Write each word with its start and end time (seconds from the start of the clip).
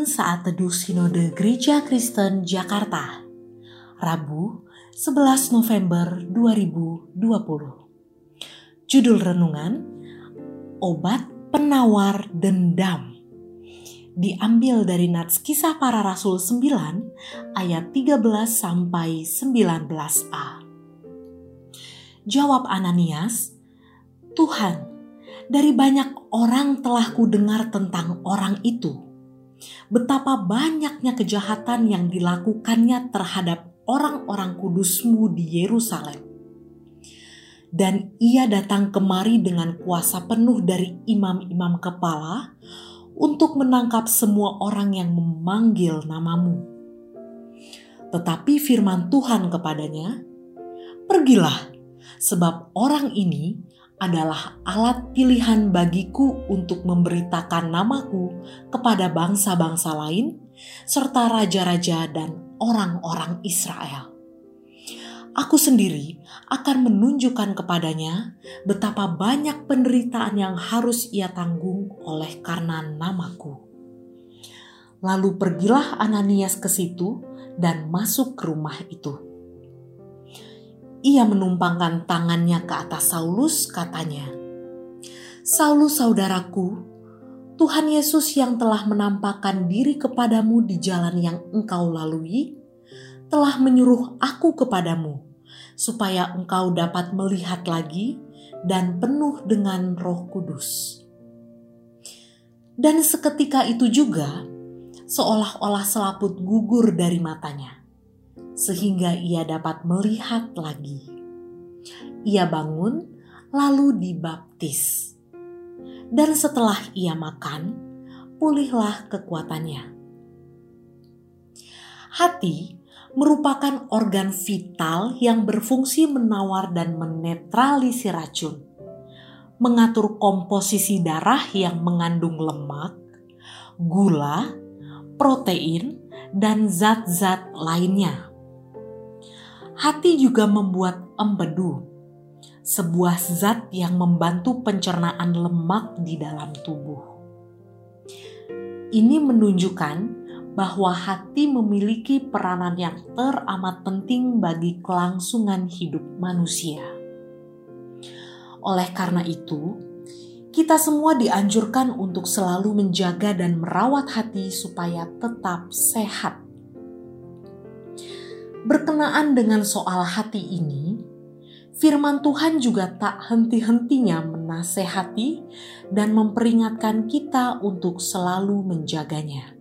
Saat 0.00 0.48
Teduh 0.48 0.72
Sinode 0.72 1.28
Gereja 1.36 1.84
Kristen 1.84 2.40
Jakarta 2.40 3.20
Rabu 4.00 4.64
11 4.96 5.52
November 5.52 6.24
2020 6.24 7.20
Judul 8.88 9.20
Renungan 9.20 9.84
Obat 10.80 11.28
Penawar 11.52 12.32
Dendam. 12.32 13.12
Diambil 14.16 14.88
dari 14.88 15.12
Nats 15.12 15.36
Kisah 15.36 15.76
Para 15.76 16.00
Rasul 16.00 16.40
9 16.40 17.60
ayat 17.60 17.92
13 17.92 18.24
sampai 18.48 19.28
19a 19.28 20.48
Jawab 22.24 22.64
Ananias, 22.72 23.52
Tuhan, 24.32 24.80
dari 25.52 25.76
banyak 25.76 26.32
orang 26.32 26.80
telah 26.80 27.12
ku 27.12 27.28
dengar 27.28 27.68
tentang 27.68 28.24
orang 28.24 28.64
itu. 28.64 29.09
Betapa 29.92 30.40
banyaknya 30.40 31.12
kejahatan 31.16 31.88
yang 31.88 32.08
dilakukannya 32.08 33.12
terhadap 33.12 33.70
orang-orang 33.90 34.56
kudusmu 34.56 35.34
di 35.34 35.64
Yerusalem. 35.64 36.22
Dan 37.70 38.18
ia 38.18 38.50
datang 38.50 38.90
kemari 38.90 39.38
dengan 39.38 39.78
kuasa 39.78 40.26
penuh 40.26 40.58
dari 40.58 41.06
imam-imam 41.06 41.78
kepala 41.78 42.58
untuk 43.14 43.54
menangkap 43.54 44.10
semua 44.10 44.58
orang 44.58 44.90
yang 44.90 45.14
memanggil 45.14 46.02
namamu. 46.02 46.66
Tetapi 48.10 48.58
firman 48.58 49.06
Tuhan 49.06 49.46
kepadanya, 49.54 50.18
"Pergilah, 51.06 51.70
sebab 52.18 52.74
orang 52.74 53.14
ini 53.14 53.54
adalah 54.00 54.56
alat 54.64 55.12
pilihan 55.12 55.68
bagiku 55.68 56.48
untuk 56.48 56.88
memberitakan 56.88 57.68
namaku 57.68 58.32
kepada 58.72 59.12
bangsa-bangsa 59.12 59.92
lain, 59.92 60.40
serta 60.88 61.28
raja-raja 61.28 62.08
dan 62.08 62.56
orang-orang 62.56 63.44
Israel. 63.44 64.08
Aku 65.36 65.60
sendiri 65.60 66.18
akan 66.50 66.90
menunjukkan 66.90 67.54
kepadanya 67.54 68.34
betapa 68.66 69.06
banyak 69.06 69.68
penderitaan 69.68 70.34
yang 70.34 70.56
harus 70.58 71.06
ia 71.14 71.30
tanggung 71.30 71.92
oleh 72.02 72.42
karena 72.42 72.82
namaku. 72.82 73.54
Lalu 75.04 75.38
pergilah 75.38 76.02
Ananias 76.02 76.58
ke 76.58 76.66
situ 76.66 77.22
dan 77.60 77.88
masuk 77.92 78.34
ke 78.34 78.48
rumah 78.48 78.74
itu 78.90 79.29
ia 81.00 81.24
menumpangkan 81.24 82.04
tangannya 82.04 82.64
ke 82.68 82.74
atas 82.76 83.12
Saulus, 83.16 83.64
katanya, 83.64 84.28
"Saulus, 85.40 85.96
saudaraku, 85.96 86.76
Tuhan 87.56 87.88
Yesus 87.88 88.36
yang 88.36 88.56
telah 88.60 88.84
menampakkan 88.84 89.68
diri 89.68 89.96
kepadamu 89.96 90.64
di 90.64 90.76
jalan 90.80 91.16
yang 91.20 91.38
engkau 91.52 91.92
lalui, 91.92 92.56
telah 93.32 93.56
menyuruh 93.60 94.20
aku 94.20 94.52
kepadamu, 94.56 95.24
supaya 95.76 96.36
engkau 96.36 96.72
dapat 96.72 97.16
melihat 97.16 97.64
lagi 97.64 98.20
dan 98.68 99.00
penuh 99.00 99.40
dengan 99.48 99.96
Roh 99.96 100.28
Kudus." 100.28 101.00
Dan 102.80 103.00
seketika 103.04 103.64
itu 103.68 103.88
juga, 103.92 104.44
seolah-olah 105.04 105.84
selaput 105.84 106.40
gugur 106.40 106.96
dari 106.96 107.20
matanya 107.20 107.79
sehingga 108.60 109.16
ia 109.16 109.48
dapat 109.48 109.88
melihat 109.88 110.52
lagi. 110.52 111.08
Ia 112.28 112.44
bangun, 112.44 113.08
lalu 113.48 113.96
dibaptis, 113.96 115.16
dan 116.12 116.36
setelah 116.36 116.76
ia 116.92 117.16
makan, 117.16 117.72
pulihlah 118.36 119.08
kekuatannya. 119.08 119.96
Hati 122.20 122.76
merupakan 123.16 123.88
organ 123.88 124.28
vital 124.28 125.16
yang 125.18 125.48
berfungsi 125.48 126.04
menawar 126.04 126.76
dan 126.76 127.00
menetralisir 127.00 128.12
racun, 128.12 128.60
mengatur 129.56 130.20
komposisi 130.20 131.00
darah 131.00 131.48
yang 131.56 131.80
mengandung 131.80 132.36
lemak, 132.36 132.92
gula, 133.80 134.52
protein, 135.16 135.96
dan 136.30 136.70
zat-zat 136.70 137.50
lainnya 137.56 138.29
hati 139.80 140.20
juga 140.20 140.44
membuat 140.44 141.00
empedu, 141.16 141.80
sebuah 142.60 143.16
zat 143.16 143.72
yang 143.72 143.96
membantu 143.96 144.60
pencernaan 144.60 145.32
lemak 145.32 146.04
di 146.04 146.20
dalam 146.20 146.52
tubuh. 146.60 147.00
Ini 148.92 149.16
menunjukkan 149.24 149.96
bahwa 150.52 150.92
hati 150.92 151.48
memiliki 151.48 152.20
peranan 152.20 152.76
yang 152.76 153.00
teramat 153.16 153.80
penting 153.80 154.36
bagi 154.36 154.84
kelangsungan 154.84 155.64
hidup 155.72 156.04
manusia. 156.20 156.84
Oleh 158.60 158.92
karena 158.92 159.24
itu, 159.24 159.80
kita 160.52 160.76
semua 160.76 161.16
dianjurkan 161.16 161.96
untuk 161.96 162.28
selalu 162.28 162.84
menjaga 162.84 163.32
dan 163.32 163.56
merawat 163.56 164.12
hati 164.12 164.52
supaya 164.52 165.08
tetap 165.22 165.72
sehat 165.72 166.49
Berkenaan 168.60 169.32
dengan 169.32 169.64
soal 169.64 170.04
hati 170.04 170.40
ini, 170.40 171.00
firman 171.80 172.20
Tuhan 172.20 172.60
juga 172.60 172.92
tak 172.92 173.32
henti-hentinya 173.32 174.20
menasehati 174.20 175.40
dan 175.88 176.12
memperingatkan 176.12 177.08
kita 177.08 177.56
untuk 177.64 178.04
selalu 178.04 178.60
menjaganya. 178.60 179.56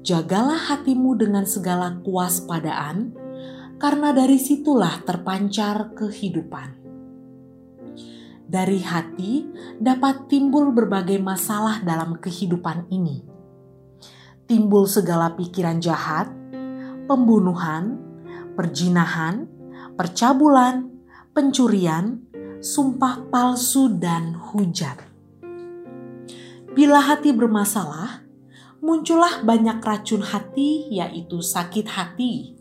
Jagalah 0.00 0.72
hatimu 0.72 1.18
dengan 1.18 1.44
segala 1.44 2.00
kewaspadaan, 2.00 3.12
karena 3.76 4.16
dari 4.16 4.40
situlah 4.40 5.04
terpancar 5.04 5.92
kehidupan. 5.92 6.68
Dari 8.46 8.80
hati 8.80 9.44
dapat 9.76 10.30
timbul 10.32 10.72
berbagai 10.72 11.18
masalah 11.18 11.84
dalam 11.84 12.16
kehidupan 12.16 12.88
ini. 12.88 13.26
Timbul 14.46 14.86
segala 14.86 15.34
pikiran 15.34 15.82
jahat, 15.82 16.30
pembunuhan, 17.06 18.02
perjinahan, 18.58 19.46
percabulan, 19.94 20.90
pencurian, 21.32 22.20
sumpah 22.60 23.30
palsu, 23.30 23.96
dan 23.96 24.36
hujat. 24.36 24.98
Bila 26.76 27.00
hati 27.00 27.32
bermasalah, 27.32 28.26
muncullah 28.84 29.40
banyak 29.40 29.80
racun 29.80 30.20
hati, 30.20 30.92
yaitu 30.92 31.40
sakit 31.40 31.88
hati, 31.88 32.52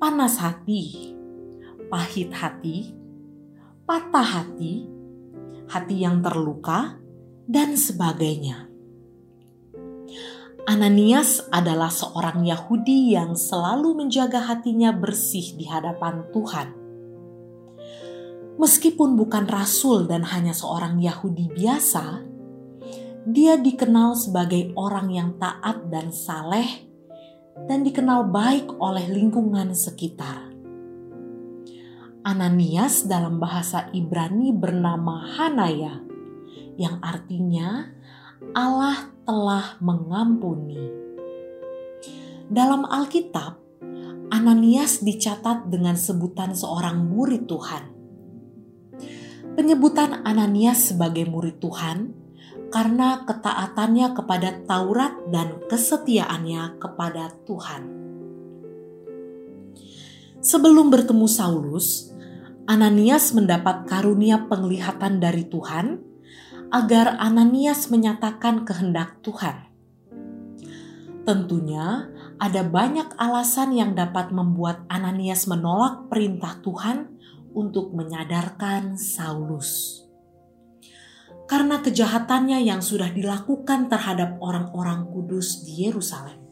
panas 0.00 0.40
hati, 0.40 1.12
pahit 1.92 2.32
hati, 2.32 2.96
patah 3.84 4.24
hati, 4.24 4.88
hati 5.68 5.96
yang 6.00 6.24
terluka, 6.24 6.96
dan 7.48 7.76
sebagainya. 7.76 8.67
Ananias 10.68 11.40
adalah 11.48 11.88
seorang 11.88 12.44
Yahudi 12.44 13.16
yang 13.16 13.32
selalu 13.32 14.04
menjaga 14.04 14.52
hatinya 14.52 14.92
bersih 14.92 15.56
di 15.56 15.64
hadapan 15.64 16.28
Tuhan. 16.28 16.68
Meskipun 18.60 19.16
bukan 19.16 19.48
rasul 19.48 20.04
dan 20.04 20.28
hanya 20.28 20.52
seorang 20.52 21.00
Yahudi 21.00 21.48
biasa, 21.56 22.20
dia 23.24 23.56
dikenal 23.56 24.12
sebagai 24.12 24.76
orang 24.76 25.08
yang 25.08 25.30
taat 25.40 25.88
dan 25.88 26.12
saleh 26.12 26.84
dan 27.64 27.80
dikenal 27.80 28.28
baik 28.28 28.68
oleh 28.76 29.08
lingkungan 29.08 29.72
sekitar. 29.72 30.52
Ananias 32.28 33.08
dalam 33.08 33.40
bahasa 33.40 33.88
Ibrani 33.96 34.52
bernama 34.52 35.32
Hanaya, 35.32 35.96
yang 36.76 37.00
artinya 37.00 37.88
Allah 38.52 39.16
telah 39.28 39.76
mengampuni. 39.84 40.88
Dalam 42.48 42.88
Alkitab, 42.88 43.60
Ananias 44.32 45.04
dicatat 45.04 45.68
dengan 45.68 46.00
sebutan 46.00 46.56
seorang 46.56 46.96
murid 47.04 47.44
Tuhan. 47.44 47.84
Penyebutan 49.52 50.24
Ananias 50.24 50.88
sebagai 50.88 51.28
murid 51.28 51.60
Tuhan 51.60 52.16
karena 52.72 53.28
ketaatannya 53.28 54.16
kepada 54.16 54.64
Taurat 54.64 55.12
dan 55.28 55.60
kesetiaannya 55.68 56.80
kepada 56.80 57.28
Tuhan. 57.44 57.82
Sebelum 60.40 60.88
bertemu 60.88 61.28
Saulus, 61.28 62.16
Ananias 62.64 63.36
mendapat 63.36 63.84
karunia 63.84 64.48
penglihatan 64.48 65.20
dari 65.20 65.44
Tuhan 65.44 66.07
agar 66.68 67.16
Ananias 67.16 67.88
menyatakan 67.88 68.68
kehendak 68.68 69.24
Tuhan. 69.24 69.68
Tentunya, 71.24 72.08
ada 72.40 72.64
banyak 72.64 73.16
alasan 73.20 73.76
yang 73.76 73.92
dapat 73.92 74.32
membuat 74.32 74.84
Ananias 74.88 75.44
menolak 75.44 76.08
perintah 76.08 76.56
Tuhan 76.64 77.12
untuk 77.52 77.92
menyadarkan 77.92 78.96
Saulus. 78.96 80.04
karena 81.48 81.80
kejahatannya 81.80 82.60
yang 82.60 82.84
sudah 82.84 83.08
dilakukan 83.08 83.88
terhadap 83.88 84.36
orang-orang 84.44 85.08
kudus 85.08 85.64
di 85.64 85.88
Yerusalem. 85.88 86.47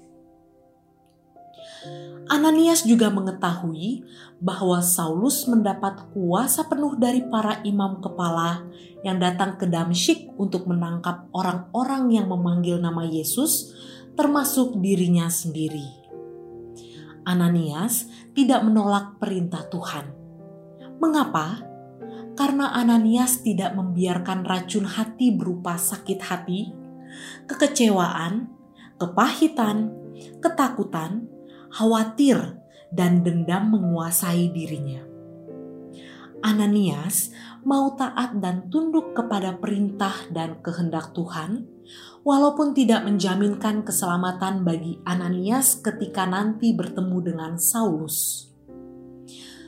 Ananias 2.26 2.82
juga 2.82 3.06
mengetahui 3.06 4.02
bahwa 4.42 4.82
Saulus 4.82 5.46
mendapat 5.46 6.10
kuasa 6.10 6.66
penuh 6.66 6.98
dari 6.98 7.22
para 7.22 7.62
imam 7.62 8.02
kepala 8.02 8.66
yang 9.06 9.22
datang 9.22 9.54
ke 9.54 9.70
Damsyik 9.70 10.34
untuk 10.34 10.66
menangkap 10.66 11.30
orang-orang 11.30 12.10
yang 12.10 12.26
memanggil 12.26 12.82
nama 12.82 13.06
Yesus, 13.06 13.70
termasuk 14.18 14.74
dirinya 14.82 15.30
sendiri. 15.30 15.86
Ananias 17.22 18.10
tidak 18.34 18.66
menolak 18.66 19.22
perintah 19.22 19.62
Tuhan. 19.70 20.10
Mengapa? 20.98 21.62
Karena 22.34 22.74
Ananias 22.74 23.38
tidak 23.46 23.70
membiarkan 23.78 24.42
racun 24.42 24.82
hati 24.82 25.30
berupa 25.30 25.78
sakit 25.78 26.20
hati, 26.26 26.74
kekecewaan, 27.46 28.50
kepahitan, 28.98 29.94
ketakutan, 30.42 31.35
khawatir, 31.70 32.60
dan 32.92 33.26
dendam 33.26 33.74
menguasai 33.74 34.50
dirinya. 34.54 35.02
Ananias 36.44 37.34
mau 37.66 37.98
taat 37.98 38.38
dan 38.38 38.70
tunduk 38.70 39.16
kepada 39.16 39.58
perintah 39.58 40.14
dan 40.30 40.62
kehendak 40.62 41.10
Tuhan, 41.10 41.66
walaupun 42.22 42.74
tidak 42.74 43.02
menjaminkan 43.02 43.82
keselamatan 43.82 44.62
bagi 44.62 45.02
Ananias 45.02 45.82
ketika 45.82 46.26
nanti 46.26 46.70
bertemu 46.74 47.18
dengan 47.22 47.52
Saulus. 47.58 48.50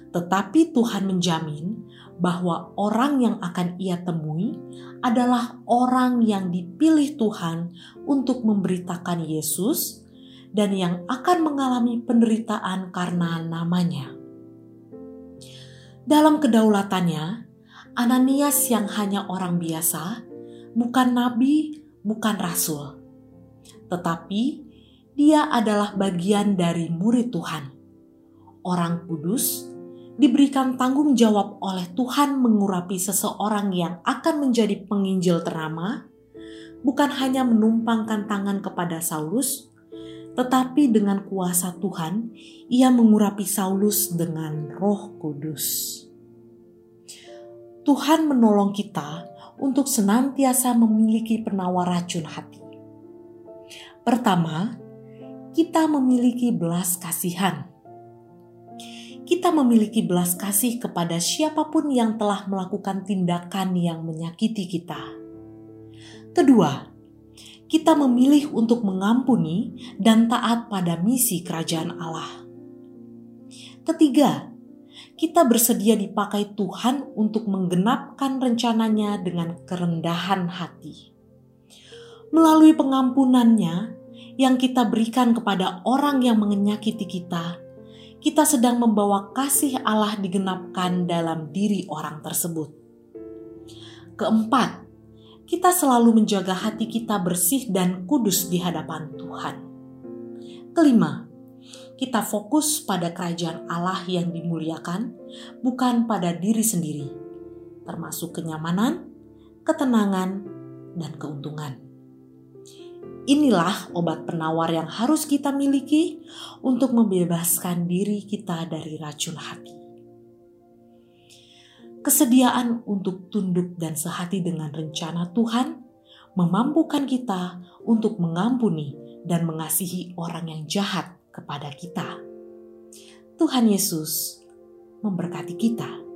Tetapi 0.09 0.73
Tuhan 0.73 1.05
menjamin 1.11 1.87
bahwa 2.19 2.75
orang 2.75 3.23
yang 3.23 3.37
akan 3.39 3.79
ia 3.79 4.03
temui 4.03 4.59
adalah 5.03 5.63
orang 5.71 6.23
yang 6.27 6.51
dipilih 6.51 7.15
Tuhan 7.15 7.71
untuk 8.03 8.43
memberitakan 8.43 9.23
Yesus 9.23 10.08
dan 10.53 10.73
yang 10.73 10.95
akan 11.07 11.45
mengalami 11.45 12.01
penderitaan 12.01 12.89
karena 12.91 13.43
namanya. 13.45 14.15
Dalam 16.09 16.41
kedaulatannya, 16.41 17.45
Ananias 17.93 18.71
yang 18.73 18.89
hanya 18.89 19.29
orang 19.29 19.61
biasa, 19.61 20.25
bukan 20.73 21.09
nabi, 21.13 21.85
bukan 22.01 22.37
rasul, 22.41 22.97
tetapi 23.93 24.65
dia 25.19 25.51
adalah 25.51 25.93
bagian 25.99 26.55
dari 26.55 26.89
murid 26.89 27.29
Tuhan. 27.35 27.65
Orang 28.65 29.05
kudus 29.11 29.69
diberikan 30.19 30.81
tanggung 30.81 31.15
jawab 31.15 31.63
oleh 31.63 31.87
Tuhan 31.93 32.39
mengurapi 32.41 32.97
seseorang 32.97 33.71
yang 33.75 34.01
akan 34.07 34.49
menjadi 34.49 34.87
penginjil 34.89 35.45
ternama, 35.45 36.09
bukan 36.83 37.11
hanya 37.21 37.45
menumpangkan 37.45 38.27
tangan 38.31 38.59
kepada 38.65 39.03
Saulus, 39.03 39.68
tetapi 40.39 40.95
dengan 40.95 41.27
kuasa 41.27 41.75
Tuhan, 41.83 42.31
ia 42.71 42.95
mengurapi 42.95 43.43
Saulus 43.43 44.15
dengan 44.15 44.71
Roh 44.71 45.19
Kudus. 45.19 45.67
Tuhan 47.83 48.31
menolong 48.31 48.71
kita 48.71 49.27
untuk 49.59 49.91
senantiasa 49.91 50.79
memiliki 50.79 51.43
penawar 51.43 51.91
racun 51.91 52.23
hati. 52.23 52.63
Pertama, 54.07 54.79
kita 55.59 55.91
memiliki 55.91 56.55
belas 56.55 56.95
kasihan. 57.03 57.67
Kita 59.27 59.51
memiliki 59.51 60.07
belas 60.07 60.39
kasih 60.39 60.79
kepada 60.79 61.19
siapa 61.19 61.67
pun 61.67 61.91
yang 61.91 62.15
telah 62.15 62.47
melakukan 62.47 63.03
tindakan 63.03 63.75
yang 63.75 64.07
menyakiti 64.07 64.71
kita. 64.71 65.03
Kedua, 66.31 66.98
kita 67.69 67.93
memilih 67.93 68.49
untuk 68.57 68.81
mengampuni 68.81 69.77
dan 70.01 70.27
taat 70.27 70.73
pada 70.73 70.97
misi 71.05 71.45
kerajaan 71.45 72.01
Allah. 72.01 72.49
Ketiga, 73.85 74.49
kita 75.21 75.45
bersedia 75.45 75.95
dipakai 75.95 76.57
Tuhan 76.57 77.13
untuk 77.13 77.45
menggenapkan 77.47 78.41
rencananya 78.41 79.21
dengan 79.21 79.61
kerendahan 79.69 80.49
hati. 80.49 81.13
Melalui 82.33 82.73
pengampunannya 82.77 83.97
yang 84.41 84.57
kita 84.57 84.89
berikan 84.89 85.33
kepada 85.37 85.81
orang 85.85 86.25
yang 86.25 86.41
menyakiti 86.41 87.05
kita, 87.05 87.61
kita 88.19 88.43
sedang 88.43 88.83
membawa 88.83 89.31
kasih 89.31 89.79
Allah 89.85 90.19
digenapkan 90.19 91.07
dalam 91.07 91.55
diri 91.55 91.87
orang 91.87 92.19
tersebut. 92.23 92.71
Keempat, 94.19 94.88
kita 95.49 95.73
selalu 95.73 96.21
menjaga 96.21 96.53
hati 96.53 96.85
kita 96.85 97.17
bersih 97.25 97.73
dan 97.73 98.05
kudus 98.05 98.53
di 98.53 98.61
hadapan 98.61 99.09
Tuhan. 99.17 99.57
Kelima, 100.77 101.25
kita 101.97 102.21
fokus 102.21 102.85
pada 102.85 103.17
kerajaan 103.17 103.65
Allah 103.65 104.05
yang 104.05 104.29
dimuliakan, 104.29 105.17
bukan 105.65 106.05
pada 106.05 106.37
diri 106.37 106.61
sendiri, 106.61 107.09
termasuk 107.89 108.37
kenyamanan, 108.37 109.09
ketenangan, 109.65 110.45
dan 111.01 111.13
keuntungan. 111.17 111.81
Inilah 113.25 113.89
obat 113.97 114.29
penawar 114.29 114.69
yang 114.69 114.89
harus 114.89 115.25
kita 115.25 115.49
miliki 115.49 116.21
untuk 116.61 116.93
membebaskan 116.93 117.89
diri 117.89 118.21
kita 118.25 118.69
dari 118.69 119.01
racun 119.01 119.37
hati 119.37 119.78
kesediaan 122.03 122.83
untuk 122.87 123.29
tunduk 123.29 123.77
dan 123.77 123.99
sehati 123.99 124.41
dengan 124.41 124.71
rencana 124.71 125.31
Tuhan 125.35 125.83
memampukan 126.39 127.05
kita 127.05 127.59
untuk 127.83 128.23
mengampuni 128.23 128.95
dan 129.27 129.45
mengasihi 129.45 130.15
orang 130.15 130.47
yang 130.47 130.63
jahat 130.71 131.19
kepada 131.35 131.69
kita. 131.75 132.19
Tuhan 133.39 133.71
Yesus 133.71 134.43
memberkati 135.03 135.55
kita. 135.55 136.08